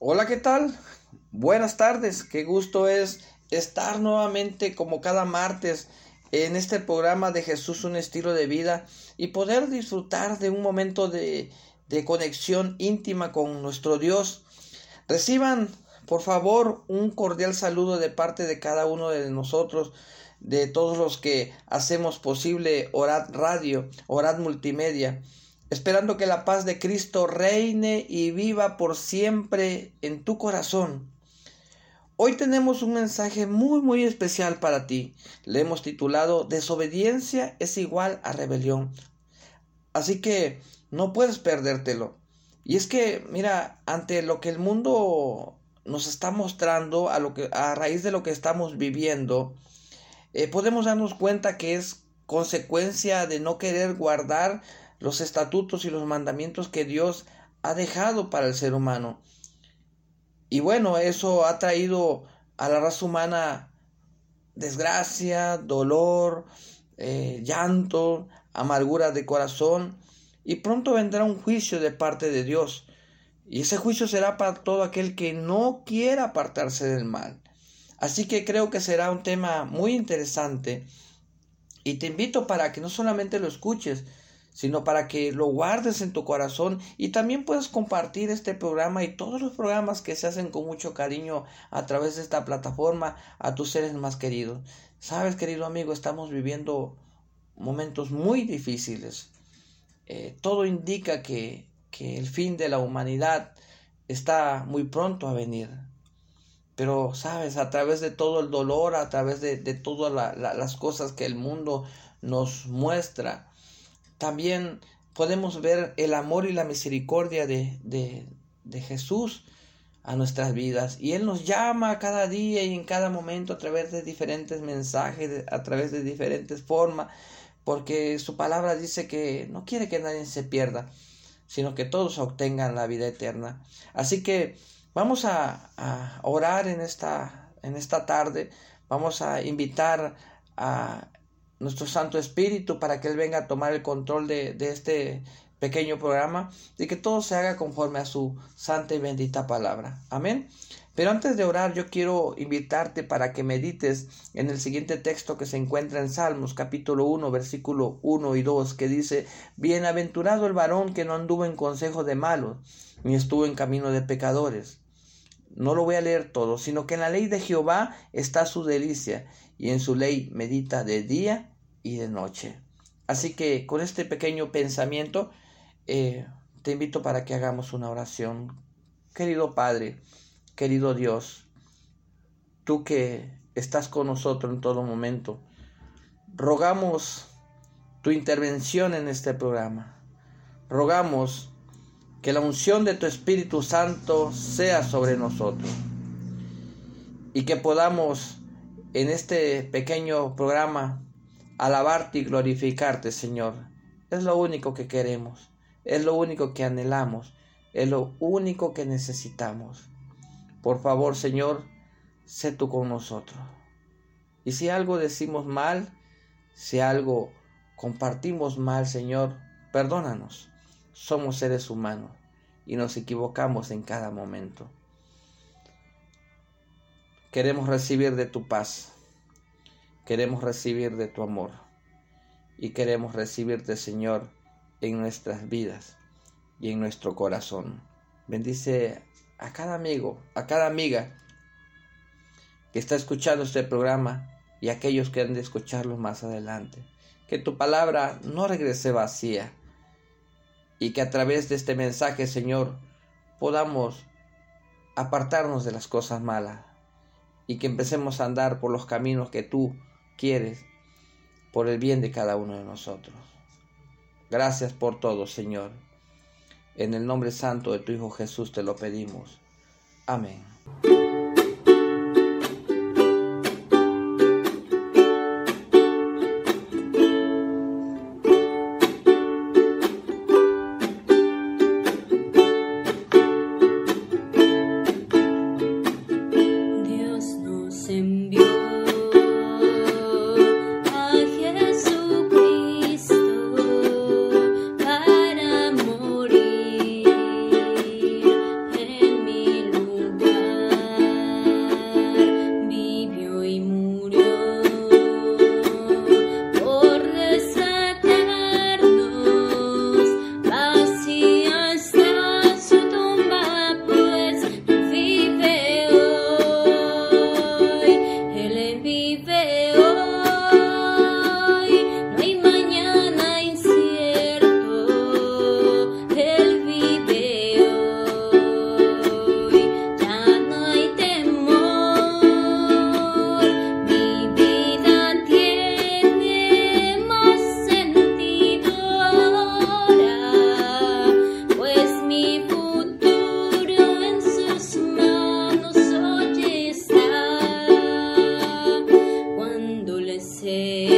Hola, 0.00 0.26
¿qué 0.26 0.36
tal? 0.36 0.78
Buenas 1.32 1.76
tardes, 1.76 2.22
qué 2.22 2.44
gusto 2.44 2.86
es 2.86 3.18
estar 3.50 3.98
nuevamente 3.98 4.76
como 4.76 5.00
cada 5.00 5.24
martes 5.24 5.88
en 6.30 6.54
este 6.54 6.78
programa 6.78 7.32
de 7.32 7.42
Jesús 7.42 7.82
un 7.82 7.96
estilo 7.96 8.32
de 8.32 8.46
vida 8.46 8.86
y 9.16 9.28
poder 9.28 9.68
disfrutar 9.68 10.38
de 10.38 10.50
un 10.50 10.62
momento 10.62 11.08
de, 11.08 11.50
de 11.88 12.04
conexión 12.04 12.76
íntima 12.78 13.32
con 13.32 13.60
nuestro 13.60 13.98
Dios. 13.98 14.44
Reciban, 15.08 15.68
por 16.06 16.22
favor, 16.22 16.84
un 16.86 17.10
cordial 17.10 17.52
saludo 17.52 17.98
de 17.98 18.10
parte 18.10 18.46
de 18.46 18.60
cada 18.60 18.86
uno 18.86 19.08
de 19.08 19.28
nosotros, 19.30 19.90
de 20.38 20.68
todos 20.68 20.96
los 20.96 21.18
que 21.18 21.52
hacemos 21.66 22.20
posible 22.20 22.88
Orad 22.92 23.34
Radio, 23.34 23.90
Orad 24.06 24.38
Multimedia, 24.38 25.20
esperando 25.70 26.16
que 26.16 26.26
la 26.26 26.44
paz 26.44 26.64
de 26.64 26.78
Cristo 26.78 27.26
reine 27.26 28.06
y 28.08 28.30
viva 28.30 28.76
por 28.76 28.96
siempre 28.96 29.92
en 30.02 30.24
tu 30.24 30.38
corazón. 30.38 31.10
Hoy 32.16 32.36
tenemos 32.36 32.82
un 32.82 32.94
mensaje 32.94 33.46
muy 33.46 33.80
muy 33.80 34.02
especial 34.04 34.58
para 34.58 34.86
ti. 34.86 35.14
Le 35.44 35.60
hemos 35.60 35.82
titulado 35.82 36.44
Desobediencia 36.44 37.56
es 37.60 37.76
igual 37.78 38.20
a 38.24 38.32
rebelión. 38.32 38.90
Así 39.92 40.20
que 40.20 40.60
no 40.90 41.12
puedes 41.12 41.38
perdértelo. 41.38 42.16
Y 42.64 42.76
es 42.76 42.86
que, 42.86 43.24
mira, 43.30 43.80
ante 43.86 44.22
lo 44.22 44.40
que 44.40 44.48
el 44.48 44.58
mundo 44.58 45.58
nos 45.84 46.06
está 46.06 46.30
mostrando, 46.30 47.08
a, 47.08 47.18
lo 47.18 47.34
que, 47.34 47.48
a 47.52 47.74
raíz 47.74 48.02
de 48.02 48.10
lo 48.10 48.22
que 48.22 48.30
estamos 48.30 48.76
viviendo, 48.76 49.54
eh, 50.34 50.48
podemos 50.48 50.84
darnos 50.84 51.14
cuenta 51.14 51.56
que 51.56 51.74
es 51.74 52.02
consecuencia 52.26 53.26
de 53.26 53.40
no 53.40 53.56
querer 53.58 53.94
guardar 53.94 54.60
los 54.98 55.20
estatutos 55.20 55.84
y 55.84 55.90
los 55.90 56.04
mandamientos 56.06 56.68
que 56.68 56.84
Dios 56.84 57.26
ha 57.62 57.74
dejado 57.74 58.30
para 58.30 58.46
el 58.46 58.54
ser 58.54 58.74
humano. 58.74 59.20
Y 60.50 60.60
bueno, 60.60 60.98
eso 60.98 61.44
ha 61.46 61.58
traído 61.58 62.24
a 62.56 62.68
la 62.68 62.80
raza 62.80 63.04
humana 63.04 63.72
desgracia, 64.54 65.56
dolor, 65.58 66.46
eh, 66.96 67.40
llanto, 67.44 68.28
amargura 68.52 69.12
de 69.12 69.24
corazón, 69.24 69.96
y 70.44 70.56
pronto 70.56 70.94
vendrá 70.94 71.24
un 71.24 71.40
juicio 71.40 71.78
de 71.78 71.92
parte 71.92 72.30
de 72.30 72.42
Dios. 72.42 72.86
Y 73.48 73.60
ese 73.60 73.76
juicio 73.76 74.08
será 74.08 74.36
para 74.36 74.54
todo 74.54 74.82
aquel 74.82 75.14
que 75.14 75.32
no 75.32 75.82
quiera 75.86 76.24
apartarse 76.24 76.86
del 76.88 77.04
mal. 77.04 77.40
Así 77.98 78.26
que 78.26 78.44
creo 78.44 78.70
que 78.70 78.80
será 78.80 79.10
un 79.10 79.22
tema 79.22 79.64
muy 79.64 79.94
interesante. 79.94 80.86
Y 81.84 81.94
te 81.94 82.06
invito 82.06 82.46
para 82.46 82.72
que 82.72 82.80
no 82.80 82.90
solamente 82.90 83.38
lo 83.38 83.48
escuches, 83.48 84.04
sino 84.58 84.82
para 84.82 85.06
que 85.06 85.30
lo 85.30 85.46
guardes 85.46 86.00
en 86.00 86.12
tu 86.12 86.24
corazón 86.24 86.80
y 86.96 87.10
también 87.10 87.44
puedas 87.44 87.68
compartir 87.68 88.28
este 88.28 88.54
programa 88.54 89.04
y 89.04 89.14
todos 89.14 89.40
los 89.40 89.52
programas 89.52 90.02
que 90.02 90.16
se 90.16 90.26
hacen 90.26 90.50
con 90.50 90.66
mucho 90.66 90.94
cariño 90.94 91.44
a 91.70 91.86
través 91.86 92.16
de 92.16 92.22
esta 92.22 92.44
plataforma 92.44 93.14
a 93.38 93.54
tus 93.54 93.70
seres 93.70 93.94
más 93.94 94.16
queridos. 94.16 94.60
Sabes, 94.98 95.36
querido 95.36 95.64
amigo, 95.64 95.92
estamos 95.92 96.30
viviendo 96.30 96.96
momentos 97.54 98.10
muy 98.10 98.42
difíciles. 98.42 99.30
Eh, 100.06 100.36
todo 100.40 100.66
indica 100.66 101.22
que, 101.22 101.68
que, 101.92 102.18
el 102.18 102.26
fin 102.26 102.56
de 102.56 102.68
la 102.68 102.80
humanidad 102.80 103.52
está 104.08 104.64
muy 104.66 104.82
pronto 104.82 105.28
a 105.28 105.34
venir. 105.34 105.70
Pero, 106.74 107.14
sabes, 107.14 107.58
a 107.58 107.70
través 107.70 108.00
de 108.00 108.10
todo 108.10 108.40
el 108.40 108.50
dolor, 108.50 108.96
a 108.96 109.08
través 109.08 109.40
de, 109.40 109.56
de 109.56 109.74
todas 109.74 110.36
las 110.36 110.74
cosas 110.74 111.12
que 111.12 111.26
el 111.26 111.36
mundo 111.36 111.84
nos 112.22 112.66
muestra, 112.66 113.47
también 114.18 114.80
podemos 115.14 115.60
ver 115.60 115.94
el 115.96 116.14
amor 116.14 116.46
y 116.46 116.52
la 116.52 116.64
misericordia 116.64 117.46
de, 117.46 117.78
de, 117.82 118.80
Jesús 118.80 119.44
a 120.04 120.14
nuestras 120.14 120.54
vidas. 120.54 120.98
Y 121.00 121.12
Él 121.12 121.26
nos 121.26 121.44
llama 121.44 121.98
cada 121.98 122.28
día 122.28 122.62
y 122.62 122.74
en 122.74 122.84
cada 122.84 123.10
momento 123.10 123.52
a 123.52 123.58
través 123.58 123.90
de 123.90 124.02
diferentes 124.02 124.60
mensajes, 124.60 125.44
a 125.50 125.62
través 125.62 125.90
de 125.90 126.02
diferentes 126.02 126.62
formas 126.62 127.08
porque 127.68 128.18
su 128.18 128.34
palabra 128.34 128.76
dice 128.76 129.06
que 129.06 129.46
no 129.50 129.66
quiere 129.66 129.90
que 129.90 129.98
nadie 129.98 130.24
se 130.24 130.42
pierda, 130.42 130.88
sino 131.46 131.74
que 131.74 131.84
todos 131.84 132.16
obtengan 132.16 132.74
la 132.74 132.86
vida 132.86 133.06
eterna. 133.06 133.62
Así 133.92 134.22
que 134.22 134.56
vamos 134.94 135.26
a, 135.26 135.68
orar 136.22 136.66
en 136.66 136.80
esta, 136.80 137.50
en 137.60 137.76
esta 137.76 138.06
tarde, 138.06 138.48
vamos 138.88 139.20
a 139.20 139.42
invitar 139.42 140.16
a 140.56 141.08
nuestro 141.60 141.86
Santo 141.86 142.18
Espíritu 142.18 142.78
para 142.78 143.00
que 143.00 143.08
Él 143.08 143.16
venga 143.16 143.38
a 143.38 143.46
tomar 143.46 143.72
el 143.72 143.82
control 143.82 144.26
de, 144.26 144.54
de 144.54 144.70
este 144.70 145.22
pequeño 145.58 145.98
programa 145.98 146.50
y 146.78 146.86
que 146.86 146.96
todo 146.96 147.22
se 147.22 147.34
haga 147.34 147.56
conforme 147.56 147.98
a 147.98 148.04
su 148.04 148.36
santa 148.54 148.94
y 148.94 148.98
bendita 148.98 149.46
palabra. 149.46 150.00
Amén. 150.10 150.48
Pero 150.98 151.12
antes 151.12 151.36
de 151.36 151.44
orar, 151.44 151.74
yo 151.74 151.86
quiero 151.86 152.34
invitarte 152.36 153.04
para 153.04 153.32
que 153.32 153.44
medites 153.44 154.08
en 154.34 154.50
el 154.50 154.58
siguiente 154.58 154.96
texto 154.96 155.38
que 155.38 155.46
se 155.46 155.56
encuentra 155.56 156.00
en 156.00 156.10
Salmos 156.10 156.54
capítulo 156.54 157.04
1, 157.04 157.30
versículo 157.30 158.00
1 158.02 158.34
y 158.34 158.42
2, 158.42 158.74
que 158.74 158.88
dice, 158.88 159.24
Bienaventurado 159.56 160.44
el 160.46 160.54
varón 160.54 160.94
que 160.94 161.04
no 161.04 161.14
anduvo 161.14 161.44
en 161.44 161.54
consejo 161.54 162.02
de 162.02 162.16
malos, 162.16 162.56
ni 163.04 163.14
estuvo 163.14 163.46
en 163.46 163.54
camino 163.54 163.92
de 163.92 164.02
pecadores. 164.02 164.80
No 165.54 165.74
lo 165.74 165.84
voy 165.84 165.96
a 165.96 166.00
leer 166.00 166.30
todo, 166.32 166.58
sino 166.58 166.86
que 166.86 166.94
en 166.94 167.00
la 167.00 167.10
ley 167.10 167.26
de 167.26 167.40
Jehová 167.40 167.96
está 168.12 168.46
su 168.46 168.64
delicia, 168.64 169.26
y 169.58 169.70
en 169.70 169.80
su 169.80 169.96
ley 169.96 170.30
medita 170.32 170.84
de 170.84 171.02
día 171.02 171.50
y 171.82 171.96
de 171.96 172.08
noche. 172.08 172.60
Así 173.06 173.34
que 173.34 173.66
con 173.66 173.80
este 173.80 174.04
pequeño 174.04 174.52
pensamiento, 174.52 175.30
eh, 175.86 176.26
te 176.62 176.72
invito 176.72 177.02
para 177.02 177.24
que 177.24 177.34
hagamos 177.34 177.72
una 177.72 177.90
oración. 177.90 178.56
Querido 179.14 179.54
Padre, 179.54 180.00
Querido 180.54 180.94
Dios, 180.94 181.46
tú 182.64 182.84
que 182.84 183.30
estás 183.54 183.88
con 183.88 184.06
nosotros 184.08 184.52
en 184.52 184.60
todo 184.60 184.82
momento, 184.82 185.40
rogamos 186.34 187.28
tu 188.02 188.10
intervención 188.10 188.94
en 188.94 189.08
este 189.08 189.34
programa. 189.34 189.96
Rogamos 190.68 191.52
que 192.22 192.32
la 192.32 192.40
unción 192.40 192.84
de 192.84 192.94
tu 192.94 193.06
Espíritu 193.06 193.62
Santo 193.62 194.32
sea 194.32 194.82
sobre 194.82 195.16
nosotros 195.16 195.70
y 197.32 197.44
que 197.44 197.56
podamos 197.56 198.38
en 198.94 199.08
este 199.08 199.62
pequeño 199.62 200.34
programa 200.34 201.02
alabarte 201.58 202.18
y 202.18 202.24
glorificarte, 202.24 203.12
Señor. 203.12 203.54
Es 204.10 204.24
lo 204.24 204.36
único 204.36 204.74
que 204.74 204.88
queremos, 204.88 205.50
es 205.84 206.04
lo 206.04 206.14
único 206.14 206.54
que 206.54 206.64
anhelamos, 206.64 207.34
es 207.74 207.88
lo 207.88 208.14
único 208.18 208.72
que 208.72 208.86
necesitamos. 208.86 209.90
Por 210.62 210.80
favor, 210.80 211.14
Señor, 211.14 211.64
sé 212.24 212.52
tú 212.52 212.68
con 212.68 212.88
nosotros. 212.88 213.38
Y 214.44 214.52
si 214.52 214.70
algo 214.70 214.96
decimos 214.96 215.46
mal, 215.46 215.92
si 216.54 216.80
algo 216.80 217.30
compartimos 217.76 218.58
mal, 218.58 218.86
Señor, 218.86 219.36
perdónanos. 219.72 220.48
Somos 221.00 221.36
seres 221.36 221.70
humanos 221.70 222.10
y 222.66 222.74
nos 222.74 222.96
equivocamos 222.96 223.70
en 223.70 223.82
cada 223.82 224.10
momento. 224.10 224.68
Queremos 227.30 227.68
recibir 227.68 228.16
de 228.16 228.26
tu 228.26 228.48
paz, 228.48 228.90
queremos 230.04 230.42
recibir 230.42 230.96
de 230.96 231.06
tu 231.06 231.22
amor 231.22 231.52
y 232.58 232.70
queremos 232.70 233.14
recibirte, 233.14 233.76
Señor, 233.76 234.28
en 234.80 234.98
nuestras 234.98 235.48
vidas 235.48 235.96
y 236.58 236.72
en 236.72 236.80
nuestro 236.80 237.14
corazón. 237.14 237.80
Bendice 238.26 239.00
a 239.38 239.52
cada 239.52 239.76
amigo, 239.76 240.20
a 240.34 240.48
cada 240.48 240.66
amiga 240.66 241.16
que 242.72 242.80
está 242.80 242.96
escuchando 242.96 243.44
este 243.44 243.62
programa 243.62 244.28
y 244.60 244.70
aquellos 244.70 245.10
que 245.10 245.20
han 245.20 245.32
de 245.32 245.42
escucharlo 245.42 245.96
más 245.96 246.24
adelante. 246.24 246.82
Que 247.28 247.38
tu 247.38 247.56
palabra 247.56 248.18
no 248.24 248.48
regrese 248.48 248.90
vacía 248.90 249.52
y 250.78 250.92
que 250.92 251.02
a 251.02 251.10
través 251.10 251.48
de 251.48 251.54
este 251.54 251.74
mensaje, 251.74 252.26
Señor, 252.26 252.76
podamos 253.38 254.04
apartarnos 254.96 255.64
de 255.64 255.72
las 255.72 255.88
cosas 255.88 256.20
malas 256.20 256.60
y 257.46 257.58
que 257.58 257.66
empecemos 257.66 258.20
a 258.20 258.26
andar 258.26 258.60
por 258.60 258.70
los 258.70 258.86
caminos 258.86 259.30
que 259.30 259.42
tú 259.42 259.74
quieres 260.16 260.64
por 261.52 261.68
el 261.68 261.78
bien 261.78 262.00
de 262.00 262.10
cada 262.10 262.36
uno 262.36 262.56
de 262.56 262.64
nosotros. 262.64 263.14
Gracias 264.30 264.72
por 264.72 265.00
todo, 265.00 265.26
Señor. 265.26 265.70
En 266.76 266.94
el 266.94 267.06
nombre 267.06 267.32
santo 267.32 267.72
de 267.72 267.78
tu 267.78 267.92
Hijo 267.92 268.10
Jesús 268.10 268.52
te 268.52 268.62
lo 268.62 268.76
pedimos. 268.76 269.38
Amén. 270.06 270.42
day. 350.68 350.97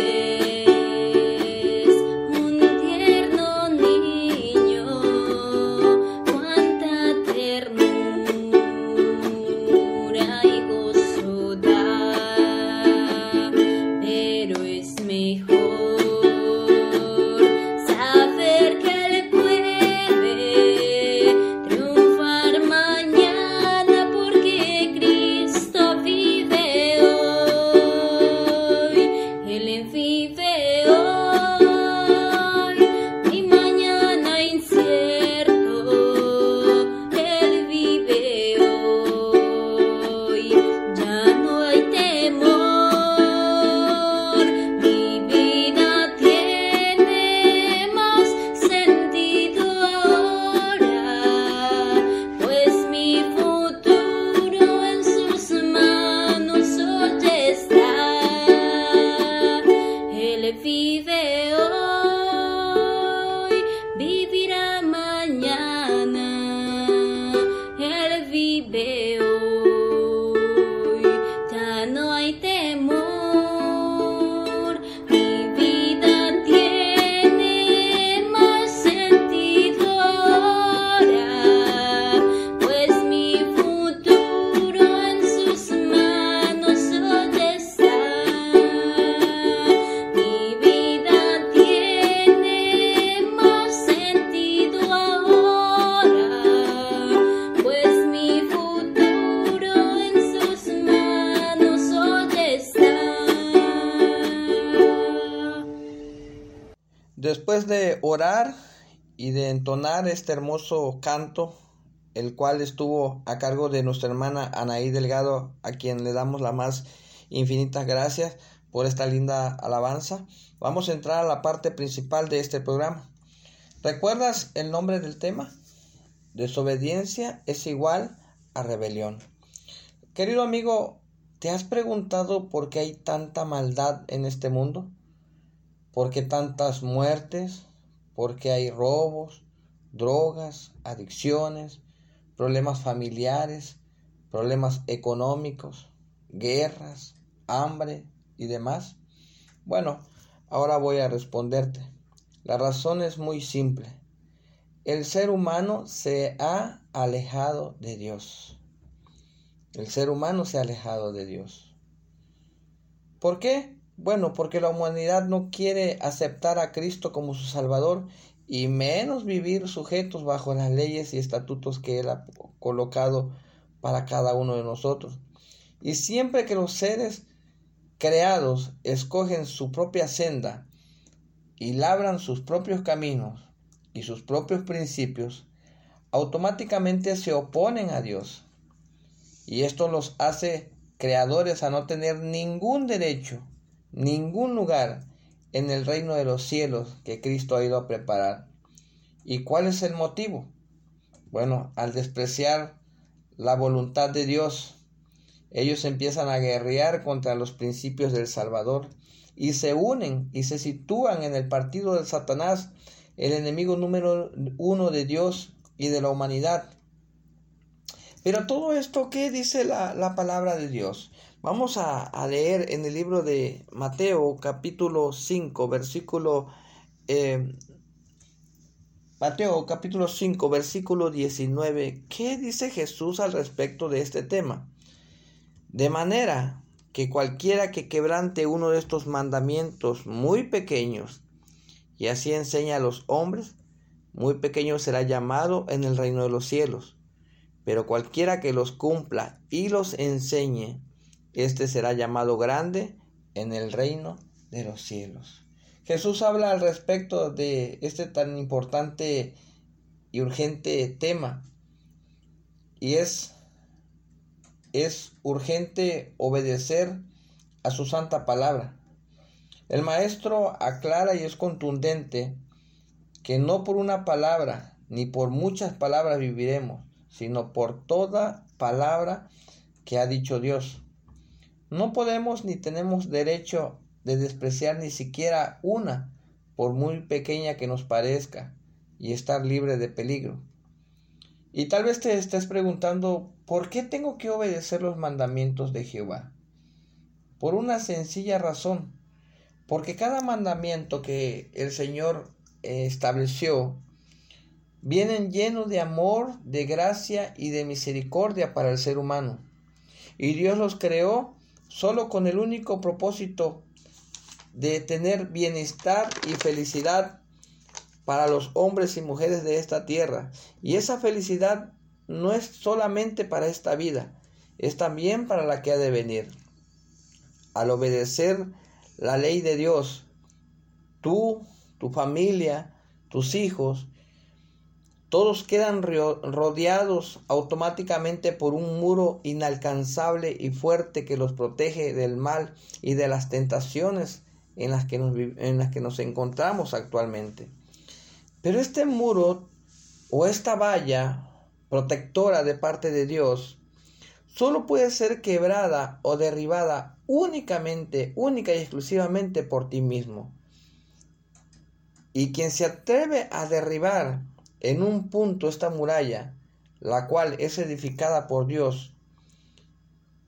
Después 107.31 107.69
de 107.69 108.01
orar 108.03 108.57
y 109.17 109.31
de 109.31 109.51
entonar 109.51 110.09
este 110.09 110.33
hermoso 110.33 110.99
canto, 111.01 111.55
el 112.15 112.35
cual 112.35 112.61
estuvo 112.61 113.23
a 113.25 113.39
cargo 113.39 113.69
de 113.69 113.85
nuestra 113.85 114.09
hermana 114.09 114.51
Anaí 114.53 114.91
Delgado, 114.91 115.53
a 115.63 115.71
quien 115.71 116.03
le 116.03 116.13
damos 116.13 116.41
las 116.41 116.55
más 116.55 116.87
infinitas 117.29 117.87
gracias 117.87 118.37
por 118.73 118.85
esta 118.85 119.07
linda 119.07 119.55
alabanza, 119.55 120.27
vamos 120.59 120.89
a 120.89 120.93
entrar 120.93 121.25
a 121.25 121.29
la 121.29 121.41
parte 121.41 121.71
principal 121.71 122.29
de 122.29 122.41
este 122.41 122.61
programa. 122.61 123.09
¿Recuerdas 123.85 124.51
el 124.55 124.73
nombre 124.73 124.99
del 124.99 125.17
tema? 125.17 125.53
Desobediencia 126.35 127.45
es 127.47 127.65
igual 127.69 128.19
a 128.55 128.65
rebelión. 128.65 129.21
Querido 130.15 130.43
amigo, 130.43 130.99
¿te 131.39 131.51
has 131.51 131.63
preguntado 131.63 132.49
por 132.49 132.71
qué 132.71 132.81
hay 132.81 132.95
tanta 132.95 133.45
maldad 133.45 134.03
en 134.09 134.25
este 134.25 134.51
mundo? 134.51 134.91
¿Por 135.93 136.11
qué 136.11 136.23
tantas 136.23 136.83
muertes? 136.83 137.67
¿Por 138.15 138.37
qué 138.37 138.53
hay 138.53 138.71
robos, 138.71 139.43
drogas, 139.93 140.73
adicciones, 140.85 141.81
problemas 142.37 142.81
familiares, 142.81 143.77
problemas 144.31 144.83
económicos, 144.87 145.91
guerras, 146.29 147.17
hambre 147.49 148.07
y 148.37 148.47
demás? 148.47 148.97
Bueno, 149.65 150.01
ahora 150.49 150.77
voy 150.77 150.99
a 150.99 151.09
responderte. 151.09 151.81
La 152.45 152.57
razón 152.57 153.03
es 153.03 153.19
muy 153.19 153.41
simple. 153.41 153.93
El 154.85 155.05
ser 155.05 155.29
humano 155.29 155.87
se 155.87 156.37
ha 156.39 156.83
alejado 156.93 157.75
de 157.81 157.97
Dios. 157.97 158.59
El 159.75 159.89
ser 159.89 160.09
humano 160.09 160.45
se 160.45 160.59
ha 160.59 160.63
alejado 160.63 161.13
de 161.13 161.27
Dios. 161.27 161.77
¿Por 163.19 163.39
qué? 163.39 163.80
Bueno, 164.03 164.33
porque 164.33 164.63
la 164.63 164.71
humanidad 164.71 165.27
no 165.27 165.51
quiere 165.51 165.99
aceptar 166.01 166.59
a 166.59 166.73
Cristo 166.73 167.13
como 167.13 167.35
su 167.35 167.45
Salvador 167.45 168.09
y 168.47 168.67
menos 168.67 169.27
vivir 169.27 169.69
sujetos 169.69 170.25
bajo 170.25 170.55
las 170.55 170.71
leyes 170.71 171.13
y 171.13 171.19
estatutos 171.19 171.81
que 171.81 172.01
Él 172.01 172.09
ha 172.09 172.25
colocado 172.61 173.31
para 173.83 174.07
cada 174.07 174.33
uno 174.33 174.57
de 174.57 174.65
nosotros. 174.65 175.19
Y 175.83 175.97
siempre 175.97 176.47
que 176.47 176.55
los 176.55 176.73
seres 176.73 177.25
creados 177.99 178.73
escogen 178.85 179.45
su 179.45 179.71
propia 179.71 180.09
senda 180.09 180.67
y 181.57 181.75
labran 181.75 182.21
sus 182.21 182.41
propios 182.41 182.81
caminos 182.81 183.51
y 183.93 184.05
sus 184.05 184.23
propios 184.23 184.63
principios, 184.63 185.45
automáticamente 186.11 187.17
se 187.17 187.35
oponen 187.35 187.91
a 187.91 188.01
Dios. 188.01 188.47
Y 189.45 189.65
esto 189.65 189.89
los 189.89 190.15
hace 190.17 190.71
creadores 190.97 191.63
a 191.63 191.69
no 191.69 191.87
tener 191.87 192.21
ningún 192.21 192.87
derecho 192.87 193.43
ningún 193.93 194.55
lugar 194.55 195.05
en 195.53 195.71
el 195.71 195.85
reino 195.85 196.15
de 196.15 196.25
los 196.25 196.43
cielos 196.43 196.97
que 197.05 197.21
Cristo 197.21 197.57
ha 197.57 197.65
ido 197.65 197.77
a 197.77 197.89
preparar. 197.89 198.47
¿Y 199.25 199.45
cuál 199.45 199.67
es 199.67 199.83
el 199.83 199.95
motivo? 199.95 200.47
Bueno, 201.31 201.73
al 201.77 201.93
despreciar 201.93 202.79
la 203.37 203.57
voluntad 203.57 204.11
de 204.11 204.27
Dios, 204.27 204.77
ellos 205.51 205.85
empiezan 205.85 206.29
a 206.29 206.39
guerrear 206.39 207.03
contra 207.03 207.35
los 207.35 207.53
principios 207.53 208.13
del 208.13 208.27
Salvador 208.27 208.89
y 209.37 209.55
se 209.55 209.75
unen 209.75 210.29
y 210.33 210.45
se 210.45 210.59
sitúan 210.59 211.23
en 211.23 211.35
el 211.35 211.49
partido 211.49 211.95
de 211.95 212.07
Satanás, 212.07 212.71
el 213.17 213.33
enemigo 213.33 213.77
número 213.77 214.31
uno 214.59 214.91
de 214.91 215.05
Dios 215.05 215.53
y 215.79 215.89
de 215.89 216.01
la 216.01 216.11
humanidad. 216.11 216.71
Pero 218.23 218.47
todo 218.47 218.75
esto, 218.75 219.09
¿qué 219.09 219.31
dice 219.31 219.65
la, 219.65 219.95
la 219.95 220.15
palabra 220.15 220.57
de 220.57 220.69
Dios? 220.69 221.10
Vamos 221.43 221.79
a, 221.79 222.27
leer 222.29 222.71
en 222.71 222.85
el 222.85 222.93
libro 222.93 223.23
de 223.23 223.65
Mateo 223.73 224.37
capítulo 224.37 225.11
5 225.11 225.69
versículo 225.69 226.49
eh, 227.09 227.57
Mateo 229.19 229.65
capítulo 229.65 230.07
5 230.07 230.51
versículo 230.51 231.11
19. 231.11 232.05
¿Qué 232.11 232.37
dice 232.37 232.69
Jesús 232.69 233.21
al 233.21 233.33
respecto 233.33 233.89
de 233.89 234.03
este 234.03 234.23
tema? 234.23 234.69
De 235.71 235.89
manera 235.89 236.63
que 236.93 237.09
cualquiera 237.09 237.71
que 237.71 237.89
quebrante 237.89 238.47
uno 238.47 238.69
de 238.69 238.79
estos 238.79 239.07
mandamientos 239.07 240.07
muy 240.07 240.43
pequeños 240.43 241.23
y 241.97 242.09
así 242.09 242.35
enseña 242.35 242.77
a 242.77 242.81
los 242.81 243.05
hombres, 243.07 243.55
muy 244.13 244.35
pequeño 244.35 244.79
será 244.79 245.01
llamado 245.01 245.65
en 245.71 245.85
el 245.85 245.97
reino 245.97 246.23
de 246.23 246.29
los 246.29 246.45
cielos. 246.45 246.99
Pero 247.65 247.87
cualquiera 247.87 248.41
que 248.41 248.53
los 248.53 248.73
cumpla 248.73 249.41
y 249.49 249.71
los 249.71 249.95
enseñe, 249.95 250.83
este 251.35 251.69
será 251.69 251.93
llamado 251.93 252.39
grande 252.39 252.97
en 253.35 253.53
el 253.53 253.73
reino 253.73 254.19
de 254.51 254.65
los 254.65 254.83
cielos. 254.83 255.47
Jesús 255.85 256.23
habla 256.23 256.51
al 256.51 256.61
respecto 256.61 257.31
de 257.31 257.79
este 257.83 258.07
tan 258.07 258.39
importante 258.39 259.35
y 260.13 260.21
urgente 260.21 260.87
tema. 260.89 261.43
Y 262.79 262.95
es, 262.95 263.35
es 264.73 265.13
urgente 265.23 266.15
obedecer 266.17 267.01
a 267.63 267.71
su 267.71 267.87
santa 267.87 268.25
palabra. 268.25 268.77
El 269.69 269.83
maestro 269.83 270.61
aclara 270.63 271.15
y 271.15 271.23
es 271.23 271.37
contundente 271.37 272.35
que 273.23 273.39
no 273.39 273.65
por 273.65 273.77
una 273.77 274.05
palabra 274.05 274.77
ni 274.89 275.07
por 275.07 275.31
muchas 275.31 275.73
palabras 275.75 276.19
viviremos, 276.19 276.81
sino 277.09 277.53
por 277.53 277.87
toda 277.87 278.45
palabra 278.59 279.29
que 279.85 279.99
ha 279.99 280.07
dicho 280.07 280.41
Dios. 280.41 280.83
No 281.71 281.93
podemos 281.93 282.45
ni 282.45 282.57
tenemos 282.57 283.11
derecho 283.11 283.79
de 284.05 284.17
despreciar 284.17 284.79
ni 284.79 284.91
siquiera 284.91 285.61
una, 285.63 286.13
por 286.57 286.73
muy 286.73 287.01
pequeña 287.01 287.57
que 287.57 287.69
nos 287.69 287.85
parezca, 287.85 288.55
y 288.99 289.13
estar 289.13 289.47
libre 289.47 289.79
de 289.79 289.89
peligro. 289.89 290.41
Y 291.53 291.67
tal 291.67 291.85
vez 291.85 292.01
te 292.01 292.15
estés 292.15 292.47
preguntando, 292.47 293.33
¿por 293.47 293.71
qué 293.71 293.83
tengo 293.83 294.19
que 294.19 294.31
obedecer 294.31 294.83
los 294.83 294.97
mandamientos 294.97 295.73
de 295.73 295.85
Jehová? 295.85 296.33
Por 297.39 297.55
una 297.55 297.81
sencilla 297.81 298.39
razón, 298.39 298.93
porque 299.67 299.97
cada 299.97 300.21
mandamiento 300.21 301.03
que 301.03 301.51
el 301.55 301.71
Señor 301.71 302.31
eh, 302.63 302.87
estableció 302.87 303.77
vienen 304.83 305.31
llenos 305.31 305.69
de 305.69 305.81
amor, 305.81 306.39
de 306.43 306.67
gracia 306.67 307.35
y 307.37 307.51
de 307.51 307.65
misericordia 307.65 308.55
para 308.55 308.71
el 308.71 308.79
ser 308.79 308.99
humano. 308.99 309.39
Y 310.19 310.35
Dios 310.35 310.59
los 310.59 310.77
creó 310.77 311.37
solo 311.71 312.09
con 312.09 312.27
el 312.27 312.39
único 312.39 312.81
propósito 312.81 313.63
de 314.53 314.81
tener 314.81 315.27
bienestar 315.27 316.11
y 316.29 316.33
felicidad 316.33 317.21
para 318.05 318.27
los 318.27 318.51
hombres 318.55 318.97
y 318.97 319.03
mujeres 319.03 319.45
de 319.45 319.59
esta 319.59 319.87
tierra. 319.87 320.33
Y 320.63 320.75
esa 320.75 320.99
felicidad 320.99 321.73
no 322.09 322.33
es 322.33 322.45
solamente 322.45 323.25
para 323.25 323.47
esta 323.47 323.77
vida, 323.77 324.13
es 324.59 324.77
también 324.77 325.29
para 325.29 325.47
la 325.47 325.63
que 325.63 325.71
ha 325.71 325.79
de 325.79 325.93
venir. 325.93 326.29
Al 327.55 327.71
obedecer 327.71 328.47
la 328.99 329.17
ley 329.17 329.41
de 329.41 329.57
Dios, 329.57 330.07
tú, 331.01 331.47
tu 331.79 331.91
familia, 331.91 332.75
tus 333.09 333.37
hijos 333.37 333.87
todos 335.11 335.43
quedan 335.43 335.83
rodeados 335.83 337.19
automáticamente 337.27 338.33
por 338.33 338.55
un 338.55 338.79
muro 338.79 339.21
inalcanzable 339.25 340.37
y 340.39 340.51
fuerte 340.51 341.05
que 341.05 341.17
los 341.17 341.33
protege 341.33 341.93
del 341.95 342.17
mal 342.17 342.55
y 342.81 342.95
de 342.95 343.09
las 343.09 343.29
tentaciones 343.29 344.23
en 344.55 344.71
las 344.71 344.85
que 344.85 345.81
nos, 345.81 345.99
encontramos 345.99 346.75
actualmente. 346.75 347.49
Pero 348.41 348.61
este 348.61 348.87
muro 348.87 349.49
o 350.11 350.27
esta 350.27 350.55
valla 350.55 351.27
protectora 351.69 352.45
de 352.45 352.55
parte 352.55 352.93
de 352.93 353.07
Dios 353.07 353.59
solo 354.29 354.65
puede 354.67 354.93
ser 354.93 355.23
quebrada 355.23 355.99
o 356.03 356.17
derribada 356.19 356.99
únicamente, 357.09 358.13
única 358.15 358.55
y 358.55 358.59
exclusivamente 358.59 359.43
por 359.43 359.69
ti 359.69 359.81
mismo. 359.81 360.33
Y 362.13 362.31
quien 362.31 362.53
se 362.53 362.65
atreve 362.65 363.29
a 363.33 363.47
derribar 363.47 364.23
en 364.61 364.83
un 364.83 365.09
punto 365.09 365.49
esta 365.49 365.71
muralla, 365.71 366.35
la 366.81 367.07
cual 367.07 367.37
es 367.39 367.59
edificada 367.59 368.27
por 368.27 368.47
Dios, 368.47 368.95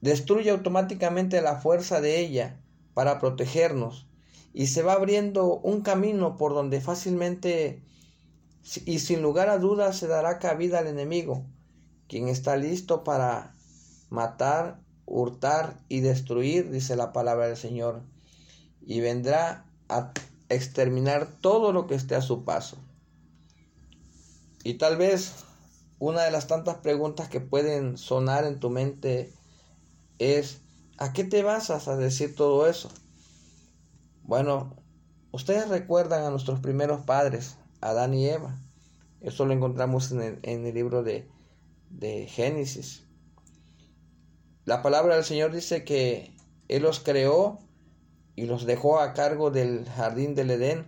destruye 0.01 0.51
automáticamente 0.51 1.41
la 1.41 1.57
fuerza 1.57 2.01
de 2.01 2.21
ella 2.21 2.61
para 2.95 3.19
protegernos 3.21 4.07
y 4.53 4.67
se 4.67 4.83
va 4.83 4.95
abriendo 4.95 5.57
un 5.59 5.81
camino 5.81 6.37
por 6.37 6.55
donde 6.55 6.81
fácilmente 6.81 7.83
y 8.85 8.99
sin 8.99 9.23
lugar 9.23 9.49
a 9.49 9.59
dudas 9.59 9.97
se 9.97 10.07
dará 10.07 10.39
cabida 10.39 10.79
al 10.79 10.87
enemigo, 10.87 11.45
quien 12.09 12.29
está 12.29 12.57
listo 12.57 13.03
para 13.03 13.55
matar, 14.11 14.81
hurtar 15.07 15.79
y 15.89 16.01
destruir, 16.01 16.71
dice 16.71 16.97
la 16.97 17.13
palabra 17.13 17.49
del 17.49 17.57
Señor, 17.57 18.03
y 18.81 19.01
vendrá 19.01 19.65
a 19.89 20.13
exterminar 20.49 21.27
todo 21.41 21.73
lo 21.73 21.87
que 21.87 21.95
esté 21.95 22.15
a 22.15 22.23
su 22.23 22.45
paso. 22.45 22.79
Y 24.65 24.75
tal 24.75 24.97
vez 24.97 25.45
una 25.99 26.23
de 26.23 26.31
las 26.31 26.47
tantas 26.47 26.79
preguntas 26.79 27.29
que 27.29 27.41
pueden 27.41 27.97
sonar 27.97 28.45
en 28.45 28.61
tu 28.61 28.71
mente 28.71 29.33
es, 30.19 30.61
¿a 30.99 31.13
qué 31.13 31.25
te 31.25 31.43
basas 31.43 31.89
a 31.89 31.97
decir 31.97 32.35
todo 32.35 32.69
eso? 32.69 32.91
Bueno, 34.23 34.77
ustedes 35.33 35.69
recuerdan 35.69 36.25
a 36.25 36.31
nuestros 36.31 36.61
primeros 36.61 37.05
padres, 37.05 37.57
Adán 37.81 38.15
y 38.15 38.29
Eva. 38.29 38.57
Eso 39.21 39.47
lo 39.47 39.53
encontramos 39.53 40.13
en 40.13 40.41
el, 40.43 40.75
libro 40.75 41.03
de, 41.03 41.29
de 41.91 42.27
Génesis. 42.27 43.05
La 44.65 44.83
palabra 44.83 45.17
del 45.17 45.25
Señor 45.25 45.53
dice 45.53 45.85
que 45.85 46.35
Él 46.69 46.83
los 46.83 47.01
creó 47.01 47.59
y 48.37 48.47
los 48.47 48.65
dejó 48.65 49.01
a 49.01 49.13
cargo 49.13 49.51
del 49.51 49.89
jardín 49.89 50.35
del 50.35 50.51
Edén. 50.51 50.87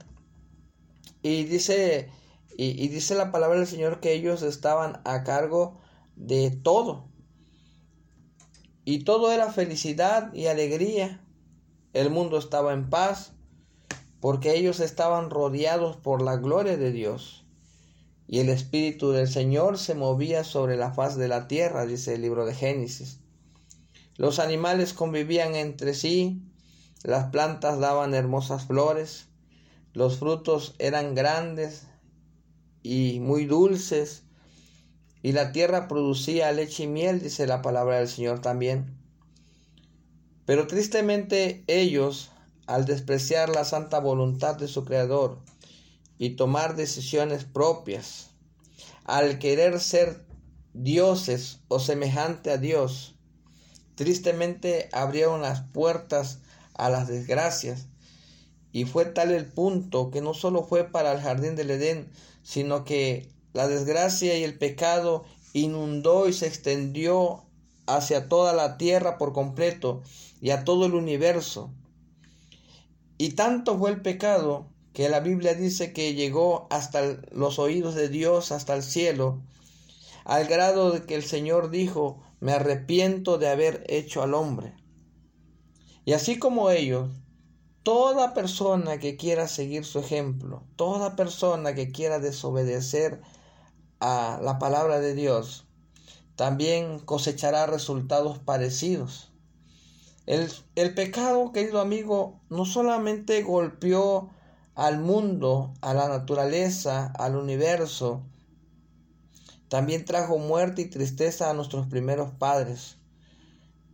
Y 1.23 1.45
dice, 1.45 2.11
y, 2.57 2.89
dice 2.89 3.15
la 3.15 3.33
palabra 3.33 3.59
del 3.59 3.67
Señor 3.67 4.01
que 4.01 4.13
ellos 4.13 4.43
estaban 4.43 5.01
a 5.05 5.25
cargo 5.25 5.81
de 6.17 6.51
todo. 6.51 7.09
Y 8.85 9.05
todo 9.05 9.33
era 9.33 9.51
felicidad 9.51 10.33
y 10.35 10.47
alegría. 10.47 11.21
El 11.93 12.11
mundo 12.11 12.39
estaba 12.39 12.73
en 12.73 12.91
paz 12.91 13.33
porque 14.21 14.55
ellos 14.55 14.81
estaban 14.81 15.31
rodeados 15.31 15.97
por 15.97 16.23
la 16.23 16.37
gloria 16.37 16.77
de 16.77 16.93
Dios. 16.93 17.45
Y 18.27 18.39
el 18.39 18.49
Espíritu 18.49 19.11
del 19.11 19.29
Señor 19.29 19.79
se 19.79 19.95
movía 19.95 20.45
sobre 20.45 20.77
la 20.77 20.93
faz 20.93 21.17
de 21.17 21.29
la 21.29 21.49
tierra, 21.49 21.87
dice 21.87 22.15
el 22.15 22.23
libro 22.23 22.47
de 22.47 22.55
Génesis. 22.55 23.21
Los 24.17 24.39
animales 24.39 24.95
convivían 24.95 25.55
entre 25.57 25.93
sí, 25.93 26.43
las 27.03 27.31
plantas 27.31 27.81
daban 27.81 28.15
hermosas 28.15 28.67
flores, 28.67 29.27
los 29.93 30.19
frutos 30.19 30.75
eran 30.79 31.15
grandes 31.15 31.89
y 32.85 33.19
muy 33.19 33.47
dulces, 33.47 34.23
y 35.23 35.33
la 35.33 35.51
tierra 35.51 35.89
producía 35.89 36.53
leche 36.53 36.85
y 36.85 36.87
miel, 36.87 37.21
dice 37.21 37.49
la 37.49 37.63
palabra 37.63 37.99
del 37.99 38.07
Señor 38.07 38.41
también. 38.41 38.97
Pero 40.47 40.69
tristemente 40.69 41.65
ellos, 41.67 42.31
al 42.69 42.85
despreciar 42.85 43.49
la 43.49 43.65
santa 43.65 43.99
voluntad 43.99 44.55
de 44.55 44.69
su 44.69 44.85
Creador 44.85 45.41
y 46.17 46.37
tomar 46.37 46.77
decisiones 46.77 47.45
propias, 47.45 48.31
al 49.05 49.41
querer 49.41 49.81
ser 49.81 50.25
dioses 50.73 51.59
o 51.67 51.81
semejante 51.81 52.53
a 52.53 52.59
Dios, 52.59 53.15
Tristemente 53.95 54.89
abrieron 54.93 55.41
las 55.43 55.63
puertas 55.63 56.41
a 56.75 56.89
las 56.91 57.07
desgracias 57.07 57.87
y 58.73 58.87
fue 58.87 59.05
tal 59.05 59.31
el 59.31 59.47
punto 59.47 60.11
que 60.11 60.21
no 60.21 60.35
solo 60.35 60.65
fue 60.65 60.85
para 60.85 61.13
el 61.13 61.21
jardín 61.21 61.55
del 61.55 61.71
Edén, 61.71 62.11
sino 62.45 62.85
que 62.85 63.29
la 63.53 63.67
desgracia 63.67 64.39
y 64.39 64.45
el 64.45 64.57
pecado 64.57 65.25
inundó 65.53 66.29
y 66.29 66.33
se 66.33 66.47
extendió 66.47 67.45
hacia 67.87 68.29
toda 68.29 68.53
la 68.53 68.77
tierra 68.79 69.19
por 69.19 69.33
completo 69.33 70.03
y 70.41 70.51
a 70.51 70.65
todo 70.65 70.87
el 70.87 70.95
universo. 70.95 71.73
Y 73.19 73.31
tanto 73.31 73.79
fue 73.79 73.91
el 73.91 74.03
pecado 74.03 74.67
que 74.93 75.09
la 75.09 75.21
Biblia 75.21 75.55
dice 75.55 75.93
que 75.93 76.15
llegó 76.15 76.69
hasta 76.71 77.19
los 77.33 77.59
oídos 77.59 77.95
de 77.95 78.09
Dios, 78.09 78.53
hasta 78.53 78.75
el 78.75 78.83
cielo, 78.83 79.43
al 80.25 80.47
grado 80.47 80.93
de 80.93 81.05
que 81.05 81.15
el 81.17 81.25
Señor 81.25 81.71
dijo, 81.71 82.23
me 82.41 82.53
arrepiento 82.53 83.39
de 83.39 83.49
haber 83.49 83.85
hecho 83.89 84.23
al 84.23 84.35
hombre. 84.35 84.75
Y 86.05 86.13
así 86.13 86.39
como 86.39 86.71
ellos, 86.71 87.11
toda 87.85 88.33
persona 88.33 88.99
que 88.99 89.17
quiera 89.17 89.47
seguir 89.47 89.85
su 89.85 90.01
ejemplo, 90.01 90.65
toda 90.75 91.17
persona 91.17 91.75
que 91.75 91.93
quiera 91.93 92.19
desobedecer 92.19 93.21
a 94.01 94.41
la 94.43 94.59
palabra 94.59 95.01
de 95.01 95.15
Dios, 95.15 95.67
también 96.35 96.99
cosechará 96.99 97.67
resultados 97.67 98.39
parecidos. 98.39 99.31
El, 100.27 100.51
el, 100.75 100.95
pecado, 100.95 101.53
querido 101.53 101.81
amigo, 101.81 102.41
no 102.49 102.65
solamente 102.65 103.43
golpeó 103.43 104.31
al 104.75 104.99
mundo, 104.99 105.75
a 105.83 105.93
la 105.93 106.09
naturaleza, 106.09 107.13
al 107.19 107.37
universo, 107.37 108.23
también 109.69 110.07
trajo 110.07 110.39
muerte 110.39 110.83
y 110.83 110.87
tristeza 110.87 111.51
a 111.51 111.55
nuestros 111.55 111.87
primeros 111.87 112.31
padres. 112.31 112.97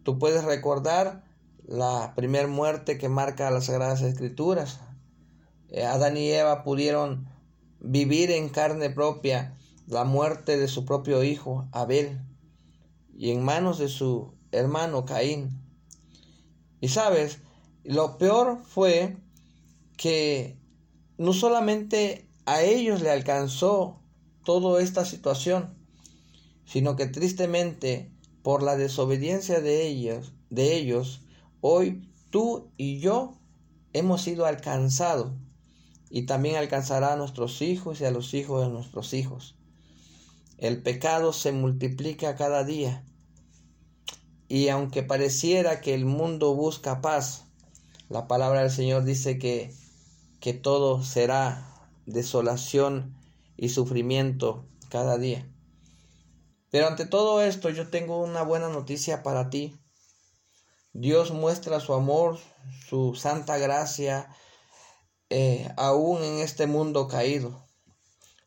Tú 0.05 0.19
puedes 0.21 0.45
recordar 0.45 1.25
la 1.71 2.15
primera 2.17 2.49
muerte 2.49 2.99
que 2.99 3.09
marca 3.09 3.49
las 3.53 3.67
Sagradas 3.67 4.03
Escrituras. 4.03 4.81
Eh, 5.69 5.85
Adán 5.85 6.17
y 6.17 6.29
Eva 6.29 6.65
pudieron 6.65 7.29
vivir 7.79 8.33
en 8.33 8.49
carne 8.49 8.91
propia 8.91 9.57
la 9.87 10.03
muerte 10.03 10.59
de 10.59 10.67
su 10.67 10.85
propio 10.85 11.23
hijo 11.23 11.69
Abel 11.71 12.21
y 13.17 13.31
en 13.31 13.45
manos 13.45 13.79
de 13.79 13.89
su 13.89 14.35
hermano 14.51 15.05
Caín. 15.05 15.63
Y 16.81 16.89
sabes, 16.89 17.39
lo 17.85 18.19
peor 18.19 18.61
fue 18.65 19.17
que 19.97 20.59
no 21.19 21.33
solamente 21.33 22.29
a 22.47 22.63
ellos 22.63 23.01
le 23.01 23.11
alcanzó 23.11 24.03
toda 24.45 24.83
esta 24.83 25.05
situación, 25.05 25.79
sino 26.65 26.97
que 26.97 27.07
tristemente 27.07 28.11
por 28.43 28.65
la 28.65 28.77
desobediencia 28.77 29.61
de 29.61 29.87
ellos, 29.87 30.33
de 30.49 30.75
ellos, 30.75 31.21
hoy 31.61 32.09
tú 32.31 32.71
y 32.77 32.99
yo 32.99 33.35
hemos 33.93 34.23
sido 34.23 34.47
alcanzados 34.47 35.33
y 36.11 36.27
también 36.27 36.57
alcanzará 36.57 37.13
a 37.13 37.17
nuestros 37.17 37.63
hijos 37.63 38.01
y 38.01 38.05
a 38.05 38.11
los 38.11 38.35
hijos 38.35 38.63
de 38.63 38.73
nuestros 38.73 39.15
hijos. 39.15 39.57
El 40.59 40.83
pecado 40.83 41.33
se 41.33 41.53
multiplica 41.53 42.37
cada 42.37 42.65
día 42.65 43.05
y 44.49 44.69
aunque 44.69 45.03
pareciera 45.03 45.81
que 45.81 45.95
el 45.95 46.05
mundo 46.05 46.55
busca 46.55 47.01
paz, 47.01 47.45
la 48.09 48.27
palabra 48.27 48.63
del 48.63 48.71
Señor 48.71 49.05
dice 49.05 49.39
que, 49.39 49.73
que 50.41 50.53
todo 50.53 51.05
será 51.05 51.89
desolación 52.07 53.15
y 53.57 53.69
sufrimiento 53.69 54.67
cada 54.89 55.19
día. 55.19 55.47
Pero 56.71 56.89
ante 56.89 57.07
todo 57.07 57.43
esto 57.43 57.71
yo 57.71 57.89
tengo 57.89 58.21
una 58.21 58.43
buena 58.43 58.69
noticia 58.69 59.23
para 59.23 59.51
ti. 59.51 59.80
Dios 60.93 61.31
muestra 61.31 61.81
su 61.81 61.95
amor, 61.95 62.39
su 62.89 63.15
santa 63.15 63.59
gracia, 63.59 64.29
eh, 65.29 65.73
aún 65.77 66.23
en 66.23 66.39
este 66.41 66.67
mundo 66.67 67.09
caído. 67.09 67.65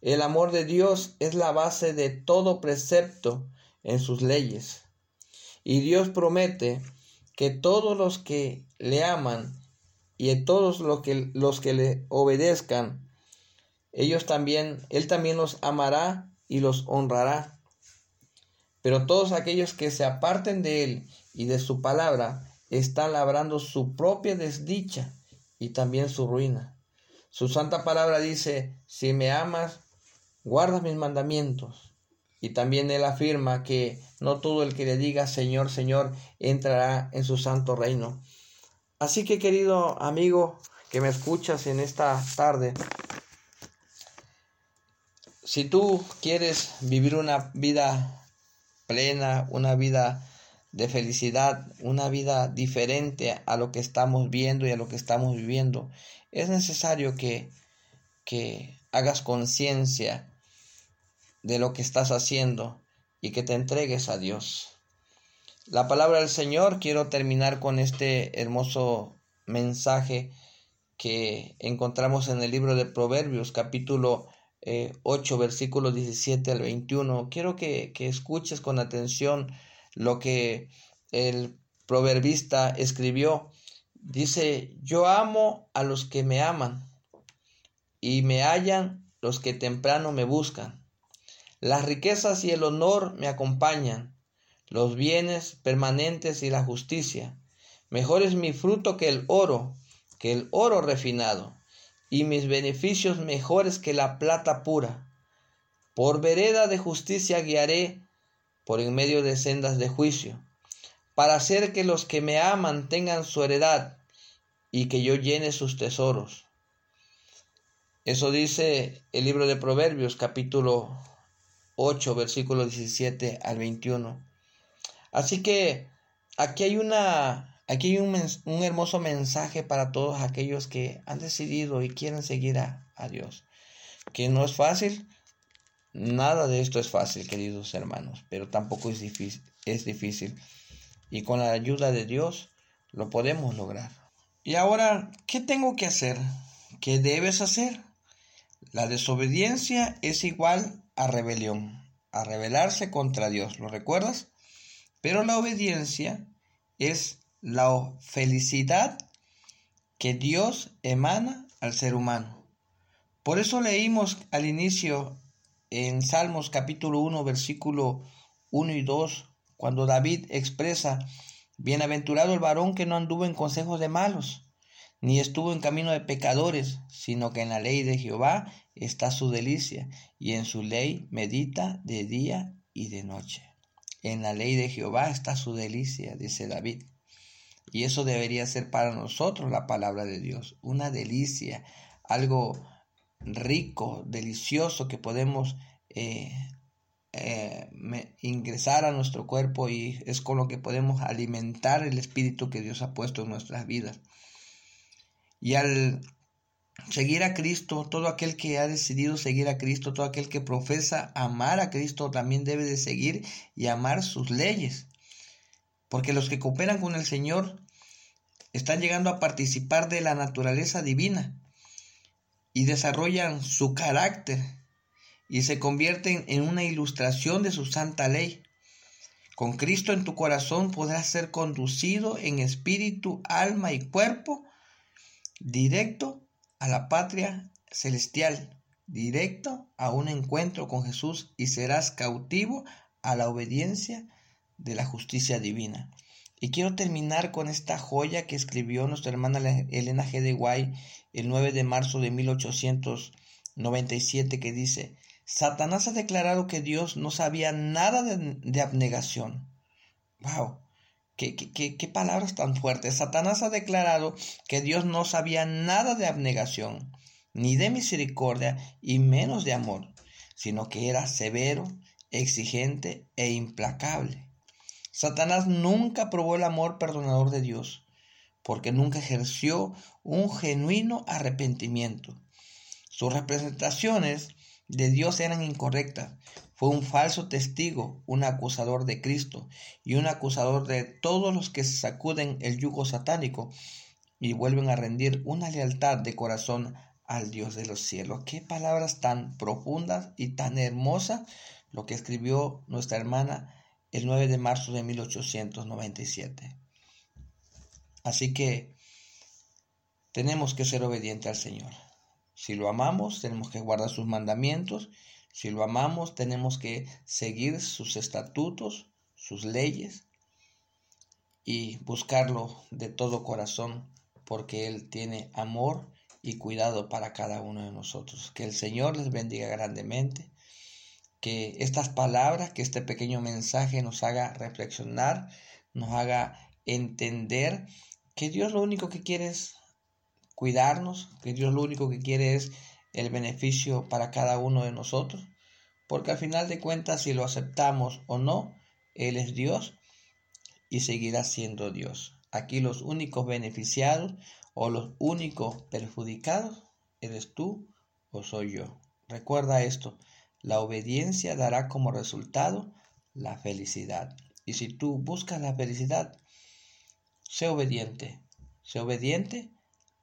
El 0.02 0.22
amor 0.22 0.52
de 0.52 0.66
Dios 0.66 1.16
es 1.20 1.34
la 1.34 1.52
base 1.52 1.94
de 1.94 2.10
todo 2.10 2.60
precepto 2.60 3.48
en 3.84 4.00
sus 4.00 4.22
leyes. 4.22 4.82
Y 5.64 5.80
Dios 5.80 6.10
promete 6.10 6.82
que 7.36 7.50
todos 7.50 7.98
los 7.98 8.20
que 8.20 8.66
le 8.78 9.04
aman 9.04 9.58
y 10.18 10.36
todos 10.44 10.82
los 10.82 11.02
que, 11.02 11.32
los 11.34 11.62
que 11.62 11.74
le 11.74 12.06
obedezcan 12.10 13.04
ellos 13.94 14.26
también, 14.26 14.86
Él 14.90 15.08
también 15.08 15.38
los 15.38 15.60
amará 15.62 16.28
y 16.48 16.60
los 16.60 16.84
honrará. 16.88 17.60
Pero 18.82 19.06
todos 19.06 19.32
aquellos 19.32 19.74
que 19.74 19.92
se 19.92 20.04
aparten 20.04 20.64
de 20.64 20.84
Él 20.84 21.10
y 21.34 21.46
de 21.46 21.60
su 21.60 21.82
palabra 21.82 22.48
están 22.70 23.14
labrando 23.14 23.60
su 23.60 23.96
propia 23.96 24.36
desdicha 24.36 25.14
y 25.60 25.70
también 25.70 26.10
su 26.10 26.28
ruina. 26.28 26.78
Su 27.30 27.50
santa 27.50 27.84
palabra 27.84 28.20
dice, 28.20 28.78
si 28.86 29.14
me 29.14 29.32
amas, 29.32 29.80
guarda 30.44 30.82
mis 30.82 30.96
mandamientos. 30.96 31.96
Y 32.40 32.50
también 32.50 32.92
Él 32.92 33.06
afirma 33.06 33.64
que 33.64 34.00
no 34.20 34.40
todo 34.40 34.64
el 34.64 34.76
que 34.76 34.86
le 34.86 34.98
diga 34.98 35.28
Señor, 35.28 35.72
Señor, 35.72 36.14
entrará 36.40 37.10
en 37.14 37.24
su 37.24 37.38
santo 37.38 37.76
reino. 37.76 38.22
Así 39.00 39.24
que 39.24 39.40
querido 39.40 40.02
amigo 40.02 40.60
que 40.90 41.02
me 41.02 41.10
escuchas 41.10 41.68
en 41.68 41.80
esta 41.80 42.24
tarde, 42.36 42.74
si 45.44 45.66
tú 45.66 46.04
quieres 46.22 46.76
vivir 46.82 47.16
una 47.16 47.52
vida 47.54 48.26
plena, 48.88 49.48
una 49.50 49.76
vida 49.76 50.28
de 50.74 50.90
felicidad, 50.90 51.72
una 51.80 52.10
vida 52.10 52.48
diferente 52.48 53.40
a 53.46 53.58
lo 53.58 53.72
que 53.72 53.80
estamos 53.80 54.32
viendo 54.32 54.68
y 54.68 54.72
a 54.72 54.76
lo 54.76 54.88
que 54.90 54.96
estamos 54.96 55.36
viviendo, 55.36 55.92
es 56.32 56.50
necesario 56.50 57.16
que, 57.16 57.52
que 58.26 58.80
hagas 58.92 59.22
conciencia 59.22 60.34
de 61.44 61.60
lo 61.60 61.74
que 61.74 61.84
estás 61.84 62.10
haciendo 62.12 62.82
y 63.22 63.32
que 63.32 63.44
te 63.44 63.54
entregues 63.54 64.10
a 64.10 64.18
Dios. 64.18 64.80
La 65.68 65.88
palabra 65.88 66.20
del 66.20 66.30
Señor, 66.30 66.80
quiero 66.80 67.08
terminar 67.08 67.60
con 67.60 67.78
este 67.78 68.42
hermoso 68.42 69.22
mensaje 69.46 70.32
que 70.98 71.56
encontramos 71.60 72.30
en 72.30 72.42
el 72.42 72.50
libro 72.50 72.76
de 72.76 72.88
Proverbios, 72.88 73.52
capítulo 73.52 74.28
8, 75.04 75.36
eh, 75.36 75.38
versículo 75.38 75.92
17 75.92 76.52
al 76.52 76.62
21. 76.62 77.30
Quiero 77.30 77.56
que, 77.56 77.94
que 77.94 78.08
escuches 78.08 78.60
con 78.60 78.80
atención 78.80 79.52
lo 79.96 80.20
que 80.20 80.70
el 81.12 81.58
proverbista 81.86 82.70
escribió. 82.70 83.52
Dice, 83.94 84.76
yo 84.82 85.08
amo 85.08 85.70
a 85.74 85.84
los 85.84 86.06
que 86.06 86.24
me 86.24 86.42
aman 86.42 86.90
y 88.02 88.22
me 88.22 88.44
hallan 88.44 89.10
los 89.22 89.40
que 89.40 89.54
temprano 89.54 90.12
me 90.12 90.26
buscan. 90.26 90.84
Las 91.62 91.86
riquezas 91.86 92.44
y 92.44 92.52
el 92.52 92.64
honor 92.64 93.14
me 93.14 93.28
acompañan, 93.28 94.18
los 94.68 94.96
bienes 94.96 95.56
permanentes 95.64 96.44
y 96.44 96.50
la 96.50 96.64
justicia. 96.64 97.38
Mejor 97.90 98.24
es 98.24 98.36
mi 98.36 98.52
fruto 98.52 98.98
que 98.98 99.08
el 99.08 99.24
oro, 99.28 99.74
que 100.20 100.34
el 100.34 100.50
oro 100.52 100.82
refinado, 100.82 101.58
y 102.10 102.26
mis 102.26 102.48
beneficios 102.48 103.20
mejores 103.20 103.80
que 103.80 103.94
la 103.94 104.20
plata 104.20 104.64
pura. 104.64 105.10
Por 105.94 106.20
vereda 106.20 106.68
de 106.68 106.78
justicia 106.78 107.40
guiaré, 107.42 108.03
por 108.66 108.80
en 108.80 108.94
medio 108.96 109.22
de 109.22 109.36
sendas 109.38 109.78
de 109.78 109.90
juicio, 109.90 110.42
para 111.16 111.36
hacer 111.36 111.74
que 111.74 111.84
los 111.84 112.06
que 112.06 112.22
me 112.22 112.40
aman 112.40 112.90
tengan 112.90 113.26
su 113.26 113.44
heredad 113.44 113.98
y 114.72 114.88
que 114.88 115.04
yo 115.04 115.16
llene 115.16 115.52
sus 115.52 115.78
tesoros. 115.78 116.46
Eso 118.06 118.32
dice 118.32 119.02
el 119.12 119.26
libro 119.26 119.48
de 119.48 119.56
Proverbios 119.56 120.16
capítulo 120.16 120.98
8 121.76 122.16
versículo 122.16 122.66
17 122.66 123.40
al 123.44 123.58
21. 123.58 124.22
Así 125.12 125.42
que 125.42 125.88
aquí 126.38 126.64
hay 126.64 126.78
una 126.78 127.62
aquí 127.68 127.92
hay 127.92 127.98
un, 128.00 128.64
hermoso 128.64 129.00
mensaje 129.00 129.64
para 129.64 129.92
todos 129.92 130.22
aquellos 130.22 130.68
que 130.68 131.02
han 131.06 131.20
decidido 131.20 131.82
y 131.82 131.90
quieren 131.90 132.24
seguir 132.24 132.58
a 132.58 133.08
Dios. 133.10 133.44
Que 134.12 134.28
no 134.28 134.44
es 134.44 134.54
fácil, 134.54 135.08
nada 135.94 136.48
de 136.48 136.60
esto 136.60 136.80
es 136.80 136.90
fácil, 136.90 137.28
queridos 137.28 137.74
hermanos, 137.74 138.24
pero 138.30 138.50
tampoco 138.50 138.90
es 138.90 139.00
difícil, 139.00 139.42
es 139.66 139.86
difícil. 139.86 140.40
Y 141.10 141.24
con 141.24 141.40
la 141.40 141.52
ayuda 141.52 141.92
de 141.92 142.06
Dios 142.06 142.50
lo 142.92 143.10
podemos 143.10 143.56
lograr. 143.56 143.92
Y 144.44 144.56
ahora, 144.56 145.12
¿qué 145.26 145.40
tengo 145.40 145.76
que 145.76 145.86
hacer? 145.86 146.18
¿Qué 146.82 147.00
debes 147.00 147.42
hacer? 147.42 147.80
La 148.72 148.88
desobediencia 148.88 149.98
es 150.02 150.24
igual 150.24 150.84
a 150.96 151.08
rebelión, 151.08 151.82
a 152.12 152.24
rebelarse 152.24 152.92
contra 152.92 153.30
Dios, 153.30 153.60
¿lo 153.60 153.68
recuerdas? 153.68 154.28
Pero 155.02 155.24
la 155.24 155.38
obediencia 155.38 156.26
es 156.80 157.20
la 157.42 157.94
felicidad 158.02 158.98
que 159.98 160.14
Dios 160.14 160.72
emana 160.82 161.48
al 161.62 161.74
ser 161.74 161.96
humano. 161.96 162.46
Por 163.22 163.40
eso 163.40 163.62
leímos 163.62 164.18
al 164.32 164.46
inicio 164.46 165.18
en 165.76 166.04
Salmos 166.04 166.52
capítulo 166.52 167.00
1, 167.00 167.24
versículo 167.24 168.04
1 168.52 168.74
y 168.74 168.84
2, 168.84 169.30
cuando 169.58 169.88
David 169.88 170.28
expresa, 170.30 171.00
Bienaventurado 171.58 172.34
el 172.34 172.40
varón 172.40 172.76
que 172.76 172.86
no 172.86 172.96
anduvo 172.96 173.26
en 173.26 173.34
consejos 173.34 173.80
de 173.80 173.90
malos, 173.90 174.48
ni 175.02 175.20
estuvo 175.20 175.52
en 175.52 175.62
camino 175.62 175.90
de 175.90 176.02
pecadores, 176.02 176.78
sino 176.90 177.34
que 177.34 177.42
en 177.42 177.50
la 177.50 177.60
ley 177.60 177.82
de 177.82 177.98
Jehová 177.98 178.54
está 178.76 179.10
su 179.10 179.32
delicia, 179.32 179.90
y 180.20 180.34
en 180.34 180.46
su 180.46 180.62
ley 180.62 181.08
medita 181.10 181.82
de 181.84 182.04
día 182.04 182.56
y 182.72 182.90
de 182.90 183.04
noche. 183.04 183.42
En 184.04 184.22
la 184.22 184.34
ley 184.34 184.56
de 184.56 184.70
Jehová 184.70 185.10
está 185.10 185.36
su 185.36 185.56
delicia, 185.56 186.16
dice 186.16 186.48
David. 186.48 186.84
Y 187.72 187.86
eso 187.86 188.04
debería 188.04 188.46
ser 188.46 188.70
para 188.70 188.94
nosotros 188.94 189.50
la 189.50 189.66
palabra 189.66 190.06
de 190.06 190.20
Dios, 190.20 190.56
una 190.62 190.92
delicia, 190.92 191.64
algo 192.04 192.64
rico, 193.26 194.04
delicioso 194.06 194.88
que 194.88 194.98
podemos 194.98 195.56
eh, 195.90 196.32
eh, 197.12 197.70
ingresar 198.22 198.86
a 198.86 198.92
nuestro 198.92 199.28
cuerpo 199.28 199.70
y 199.70 200.02
es 200.06 200.22
con 200.22 200.38
lo 200.38 200.48
que 200.48 200.58
podemos 200.58 201.02
alimentar 201.02 201.84
el 201.84 201.98
espíritu 201.98 202.50
que 202.50 202.62
Dios 202.62 202.82
ha 202.82 202.94
puesto 202.94 203.24
en 203.24 203.30
nuestras 203.30 203.66
vidas. 203.68 204.00
Y 205.40 205.56
al 205.56 206.02
seguir 206.90 207.24
a 207.24 207.34
Cristo, 207.34 207.88
todo 207.90 208.08
aquel 208.08 208.36
que 208.36 208.58
ha 208.58 208.68
decidido 208.68 209.18
seguir 209.18 209.48
a 209.48 209.58
Cristo, 209.58 209.94
todo 209.94 210.06
aquel 210.06 210.30
que 210.30 210.42
profesa 210.42 211.12
amar 211.16 211.60
a 211.60 211.70
Cristo, 211.70 212.12
también 212.12 212.44
debe 212.44 212.66
de 212.66 212.78
seguir 212.78 213.26
y 213.56 213.68
amar 213.68 214.04
sus 214.04 214.30
leyes. 214.32 214.88
Porque 215.90 216.14
los 216.14 216.30
que 216.30 216.40
cooperan 216.40 216.80
con 216.80 216.96
el 216.96 217.06
Señor 217.06 217.62
están 218.54 218.82
llegando 218.82 219.10
a 219.10 219.20
participar 219.20 219.90
de 219.90 220.02
la 220.02 220.16
naturaleza 220.16 220.82
divina 220.82 221.43
y 222.54 222.66
desarrollan 222.66 223.42
su 223.42 223.74
carácter 223.74 224.40
y 225.28 225.42
se 225.42 225.60
convierten 225.60 226.24
en 226.28 226.48
una 226.48 226.64
ilustración 226.64 227.44
de 227.44 227.52
su 227.52 227.66
santa 227.66 228.08
ley. 228.08 228.44
Con 229.36 229.58
Cristo 229.58 229.94
en 229.94 230.04
tu 230.04 230.14
corazón 230.14 230.72
podrás 230.72 231.08
ser 231.08 231.32
conducido 231.32 232.18
en 232.20 232.40
espíritu, 232.40 233.22
alma 233.28 233.74
y 233.74 233.80
cuerpo 233.90 234.46
directo 235.40 236.24
a 236.60 236.68
la 236.68 236.88
patria 236.88 237.52
celestial, 237.72 238.62
directo 238.86 239.68
a 239.78 239.92
un 239.92 240.08
encuentro 240.08 240.68
con 240.68 240.84
Jesús 240.84 241.34
y 241.36 241.48
serás 241.48 241.92
cautivo 241.92 242.64
a 243.02 243.16
la 243.16 243.28
obediencia 243.28 244.08
de 244.58 244.76
la 244.76 244.86
justicia 244.86 245.40
divina. 245.40 245.90
Y 246.44 246.52
quiero 246.52 246.76
terminar 246.76 247.32
con 247.32 247.48
esta 247.48 247.80
joya 247.80 248.28
que 248.28 248.36
escribió 248.36 248.86
nuestra 248.86 249.14
hermana 249.14 249.40
Elena 249.70 250.06
G. 250.06 250.20
de 250.20 250.34
Guay 250.34 250.74
el 251.14 251.30
9 251.30 251.54
de 251.54 251.64
marzo 251.64 252.02
de 252.02 252.12
1897 252.12 254.42
que 254.42 254.52
dice, 254.52 254.98
Satanás 255.24 255.88
ha 255.88 255.94
declarado 255.94 256.48
que 256.48 256.60
Dios 256.60 256.98
no 256.98 257.12
sabía 257.12 257.54
nada 257.54 258.04
de, 258.04 258.36
de 258.42 258.62
abnegación. 258.62 259.48
¡Wow! 260.20 260.60
¿Qué, 261.16 261.38
qué, 261.38 261.88
palabras 261.88 262.36
tan 262.36 262.58
fuertes. 262.58 262.98
Satanás 262.98 263.42
ha 263.42 263.50
declarado 263.50 264.14
que 264.50 264.60
Dios 264.60 264.84
no 264.84 265.06
sabía 265.06 265.46
nada 265.46 265.96
de 265.96 266.08
abnegación, 266.08 266.92
ni 267.32 267.56
de 267.56 267.70
misericordia, 267.70 268.58
y 268.82 269.00
menos 269.00 269.46
de 269.46 269.54
amor, 269.54 269.94
sino 270.36 270.68
que 270.68 270.90
era 270.90 271.08
severo, 271.08 271.64
exigente 272.12 273.08
e 273.16 273.32
implacable. 273.32 274.33
Satanás 274.96 275.48
nunca 275.48 276.12
probó 276.12 276.36
el 276.36 276.44
amor 276.44 276.78
perdonador 276.78 277.32
de 277.32 277.42
Dios, 277.42 277.88
porque 278.44 278.72
nunca 278.72 279.00
ejerció 279.00 279.74
un 280.04 280.32
genuino 280.32 281.04
arrepentimiento. 281.08 282.22
Sus 282.92 283.12
representaciones 283.12 284.28
de 284.68 284.92
Dios 284.92 285.20
eran 285.20 285.42
incorrectas, 285.42 286.14
fue 286.54 286.70
un 286.70 286.84
falso 286.84 287.28
testigo, 287.28 288.04
un 288.06 288.24
acusador 288.24 288.86
de 288.86 289.02
Cristo 289.02 289.50
y 289.84 289.96
un 289.96 290.06
acusador 290.06 290.68
de 290.68 290.84
todos 290.84 291.34
los 291.34 291.50
que 291.50 291.64
sacuden 291.64 292.38
el 292.42 292.60
yugo 292.60 292.86
satánico 292.86 293.52
y 294.20 294.34
vuelven 294.34 294.70
a 294.70 294.76
rendir 294.76 295.24
una 295.26 295.50
lealtad 295.50 295.98
de 295.98 296.16
corazón 296.16 296.76
al 297.06 297.32
Dios 297.32 297.56
de 297.56 297.66
los 297.66 297.82
cielos. 297.82 298.26
Qué 298.26 298.42
palabras 298.42 299.02
tan 299.02 299.40
profundas 299.40 300.12
y 300.18 300.36
tan 300.36 300.60
hermosas 300.60 301.22
lo 301.72 301.88
que 301.88 301.96
escribió 301.96 302.64
nuestra 302.68 302.98
hermana 302.98 303.63
el 303.94 304.06
9 304.06 304.28
de 304.28 304.38
marzo 304.38 304.74
de 304.74 304.84
1897. 304.84 306.58
Así 308.04 308.34
que 308.34 308.76
tenemos 310.12 310.54
que 310.54 310.66
ser 310.66 310.84
obedientes 310.84 311.30
al 311.30 311.38
Señor. 311.38 311.72
Si 312.36 312.56
lo 312.56 312.68
amamos, 312.68 313.22
tenemos 313.22 313.50
que 313.50 313.62
guardar 313.62 313.90
sus 313.90 314.06
mandamientos 314.06 314.90
si 315.34 315.50
lo 315.50 315.64
amamos, 315.64 316.14
tenemos 316.14 316.60
que 316.60 316.88
seguir 317.06 317.60
sus 317.60 317.96
estatutos, 317.96 318.92
sus 319.16 319.46
leyes 319.46 320.08
y 321.44 321.78
buscarlo 321.78 322.64
de 322.70 322.90
todo 322.90 323.24
corazón 323.24 323.92
porque 324.26 324.68
Él 324.68 324.90
tiene 324.92 325.32
amor 325.34 325.92
y 326.22 326.38
cuidado 326.38 326.88
para 326.88 327.14
cada 327.14 327.42
uno 327.42 327.66
de 327.66 327.72
nosotros. 327.72 328.32
Que 328.36 328.44
el 328.44 328.54
Señor 328.54 328.96
les 328.96 329.10
bendiga 329.10 329.48
grandemente. 329.48 330.32
Que 331.24 331.56
estas 331.60 331.88
palabras, 331.88 332.52
que 332.52 332.62
este 332.62 332.82
pequeño 332.82 333.22
mensaje 333.22 333.82
nos 333.82 334.04
haga 334.04 334.34
reflexionar, 334.34 335.30
nos 335.74 335.92
haga 335.92 336.38
entender 336.66 337.66
que 338.14 338.30
Dios 338.30 338.52
lo 338.52 338.62
único 338.62 338.90
que 338.90 339.04
quiere 339.04 339.28
es 339.28 339.56
cuidarnos, 340.36 341.10
que 341.24 341.34
Dios 341.34 341.54
lo 341.54 341.62
único 341.62 341.90
que 341.90 342.00
quiere 342.00 342.36
es 342.36 342.52
el 342.92 343.10
beneficio 343.10 343.88
para 343.88 344.12
cada 344.12 344.38
uno 344.38 344.66
de 344.66 344.74
nosotros, 344.74 345.24
porque 345.88 346.12
al 346.12 346.18
final 346.18 346.50
de 346.50 346.60
cuentas 346.60 347.04
si 347.04 347.14
lo 347.14 347.24
aceptamos 347.24 348.02
o 348.08 348.18
no, 348.18 348.54
Él 348.94 349.16
es 349.16 349.34
Dios 349.34 349.76
y 350.70 350.82
seguirá 350.82 351.24
siendo 351.24 351.72
Dios. 351.72 352.20
Aquí 352.32 352.60
los 352.60 352.82
únicos 352.82 353.26
beneficiados 353.26 354.14
o 354.54 354.70
los 354.70 354.92
únicos 355.00 355.62
perjudicados 355.72 356.64
eres 357.00 357.34
tú 357.34 357.70
o 358.12 358.24
soy 358.24 358.52
yo. 358.58 358.82
Recuerda 359.08 359.64
esto, 359.64 359.98
la 360.44 360.60
obediencia 360.60 361.36
dará 361.36 361.68
como 361.68 361.92
resultado 361.92 362.72
la 363.14 363.38
felicidad. 363.38 364.16
Y 364.46 364.54
si 364.54 364.68
tú 364.68 365.00
buscas 365.00 365.42
la 365.42 365.56
felicidad, 365.56 366.20
sé 367.24 367.48
obediente, 367.48 368.22
sé 368.62 368.82
obediente 368.82 369.52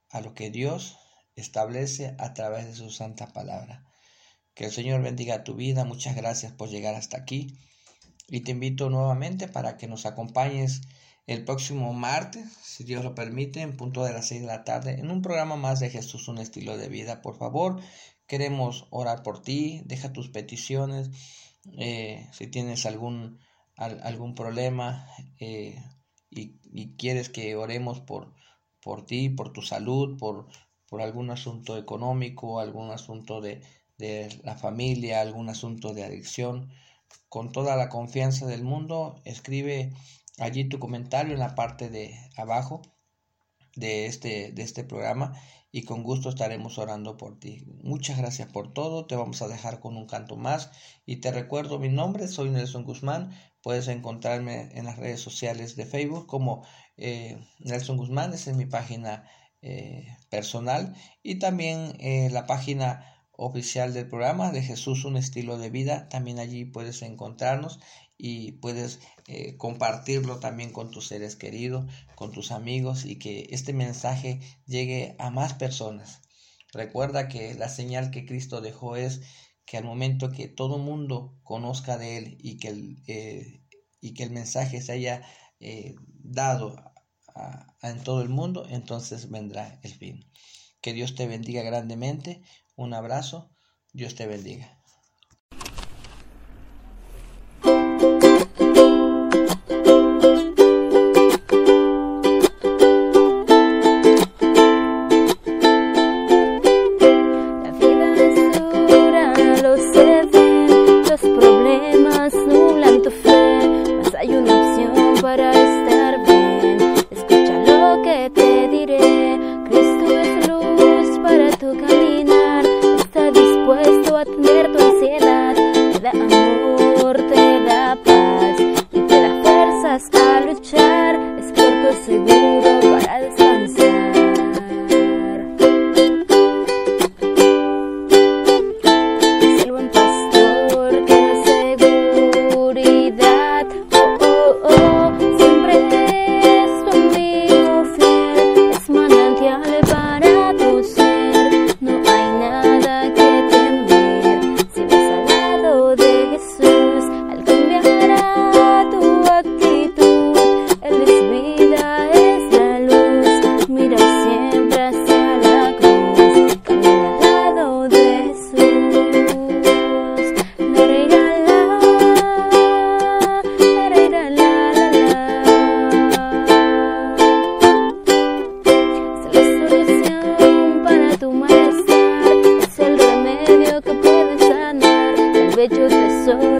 a 0.08 0.20
lo 0.22 0.34
que 0.34 0.50
Dios 0.50 0.96
establece 1.36 2.16
a 2.18 2.34
través 2.34 2.66
de 2.66 2.74
su 2.74 2.90
santa 2.90 3.28
palabra. 3.28 3.84
Que 4.54 4.64
el 4.64 4.72
Señor 4.72 5.02
bendiga 5.02 5.44
tu 5.44 5.54
vida. 5.54 5.84
Muchas 5.84 6.16
gracias 6.16 6.52
por 6.52 6.70
llegar 6.70 6.94
hasta 6.94 7.18
aquí. 7.18 7.58
Y 8.26 8.40
te 8.40 8.52
invito 8.52 8.88
nuevamente 8.88 9.46
para 9.46 9.76
que 9.76 9.88
nos 9.88 10.06
acompañes 10.06 10.80
el 11.26 11.44
próximo 11.44 11.92
martes, 11.92 12.48
si 12.62 12.82
Dios 12.82 13.04
lo 13.04 13.14
permite, 13.14 13.60
en 13.60 13.76
punto 13.76 14.04
de 14.04 14.12
las 14.12 14.28
6 14.28 14.40
de 14.40 14.46
la 14.46 14.64
tarde, 14.64 14.98
en 14.98 15.10
un 15.10 15.22
programa 15.22 15.56
más 15.56 15.78
de 15.80 15.90
Jesús, 15.90 16.28
un 16.28 16.38
estilo 16.38 16.76
de 16.76 16.88
vida. 16.88 17.22
Por 17.22 17.36
favor, 17.36 17.80
queremos 18.30 18.86
orar 18.90 19.24
por 19.24 19.42
ti. 19.42 19.82
Deja 19.86 20.12
tus 20.12 20.28
peticiones. 20.28 21.10
Eh, 21.78 22.28
si 22.32 22.46
tienes 22.46 22.86
algún, 22.86 23.40
algún 23.74 24.36
problema 24.36 25.08
eh, 25.40 25.82
y, 26.30 26.96
quieres 26.96 27.28
que 27.28 27.56
oremos 27.56 28.00
por, 28.00 28.32
por 28.80 29.04
ti, 29.04 29.30
por 29.30 29.52
tu 29.52 29.62
salud, 29.62 30.16
por, 30.16 30.46
por 30.88 31.02
algún 31.02 31.30
asunto 31.30 31.76
económico, 31.76 32.60
algún 32.60 32.92
asunto 32.92 33.40
de, 33.40 33.62
de 33.98 34.40
la 34.44 34.56
familia, 34.56 35.20
algún 35.20 35.48
asunto 35.48 35.92
de 35.92 36.04
adicción, 36.04 36.70
con 37.28 37.50
toda 37.50 37.74
la 37.74 37.88
confianza 37.88 38.46
del 38.46 38.62
mundo, 38.62 39.20
escribe 39.24 39.92
allí 40.38 40.68
tu 40.68 40.78
comentario 40.78 41.32
en 41.34 41.40
la 41.40 41.56
parte 41.56 41.90
de 41.90 42.16
abajo 42.36 42.80
de 43.74 44.06
este, 44.06 44.52
de 44.52 44.62
este 44.62 44.84
programa 44.84 45.32
y 45.72 45.82
con 45.84 46.02
gusto 46.02 46.28
estaremos 46.28 46.78
orando 46.78 47.16
por 47.16 47.38
ti. 47.38 47.64
Muchas 47.82 48.18
gracias 48.18 48.48
por 48.48 48.72
todo. 48.72 49.06
Te 49.06 49.16
vamos 49.16 49.40
a 49.42 49.48
dejar 49.48 49.80
con 49.80 49.96
un 49.96 50.06
canto 50.06 50.36
más 50.36 50.70
y 51.06 51.16
te 51.16 51.30
recuerdo 51.30 51.78
mi 51.78 51.88
nombre, 51.88 52.28
soy 52.28 52.50
Nelson 52.50 52.84
Guzmán. 52.84 53.30
Puedes 53.62 53.88
encontrarme 53.88 54.70
en 54.72 54.86
las 54.86 54.96
redes 54.96 55.20
sociales 55.20 55.76
de 55.76 55.86
Facebook 55.86 56.26
como 56.26 56.64
eh, 56.96 57.38
Nelson 57.60 57.96
Guzmán, 57.96 58.32
esa 58.32 58.50
es 58.50 58.56
mi 58.56 58.66
página 58.66 59.28
eh, 59.62 60.06
personal 60.30 60.94
y 61.22 61.38
también 61.38 61.94
eh, 62.00 62.30
la 62.30 62.46
página 62.46 63.04
oficial 63.32 63.94
del 63.94 64.08
programa 64.08 64.52
de 64.52 64.62
Jesús 64.62 65.04
un 65.04 65.16
estilo 65.16 65.58
de 65.58 65.70
vida. 65.70 66.08
También 66.08 66.38
allí 66.38 66.64
puedes 66.64 67.02
encontrarnos 67.02 67.78
y 68.22 68.52
puedes 68.52 69.00
eh, 69.26 69.56
compartirlo 69.56 70.40
también 70.40 70.72
con 70.72 70.90
tus 70.90 71.08
seres 71.08 71.36
queridos, 71.36 71.86
con 72.14 72.32
tus 72.32 72.52
amigos 72.52 73.06
y 73.06 73.18
que 73.18 73.48
este 73.50 73.72
mensaje 73.72 74.40
llegue 74.66 75.16
a 75.18 75.30
más 75.30 75.54
personas. 75.54 76.20
Recuerda 76.72 77.28
que 77.28 77.54
la 77.54 77.68
señal 77.68 78.10
que 78.10 78.26
Cristo 78.26 78.60
dejó 78.60 78.96
es 78.96 79.22
que 79.64 79.78
al 79.78 79.84
momento 79.84 80.30
que 80.30 80.48
todo 80.48 80.78
mundo 80.78 81.38
conozca 81.42 81.96
de 81.96 82.18
Él 82.18 82.38
y 82.40 82.58
que 82.58 82.68
el, 82.68 83.02
eh, 83.06 83.62
y 84.00 84.14
que 84.14 84.24
el 84.24 84.30
mensaje 84.30 84.82
se 84.82 84.92
haya 84.92 85.22
eh, 85.58 85.94
dado 86.06 86.76
en 87.82 88.02
todo 88.02 88.22
el 88.22 88.28
mundo, 88.28 88.66
entonces 88.68 89.30
vendrá 89.30 89.80
el 89.82 89.94
fin. 89.94 90.30
Que 90.82 90.92
Dios 90.92 91.14
te 91.14 91.26
bendiga 91.26 91.62
grandemente. 91.62 92.42
Un 92.76 92.92
abrazo. 92.92 93.50
Dios 93.92 94.14
te 94.14 94.26
bendiga. 94.26 94.79
Para 130.08 130.54
tu 130.54 130.64
ser, 130.64 131.18
no 131.18 132.32
hay 132.32 132.59
nada 185.60 185.68
que 185.68 186.59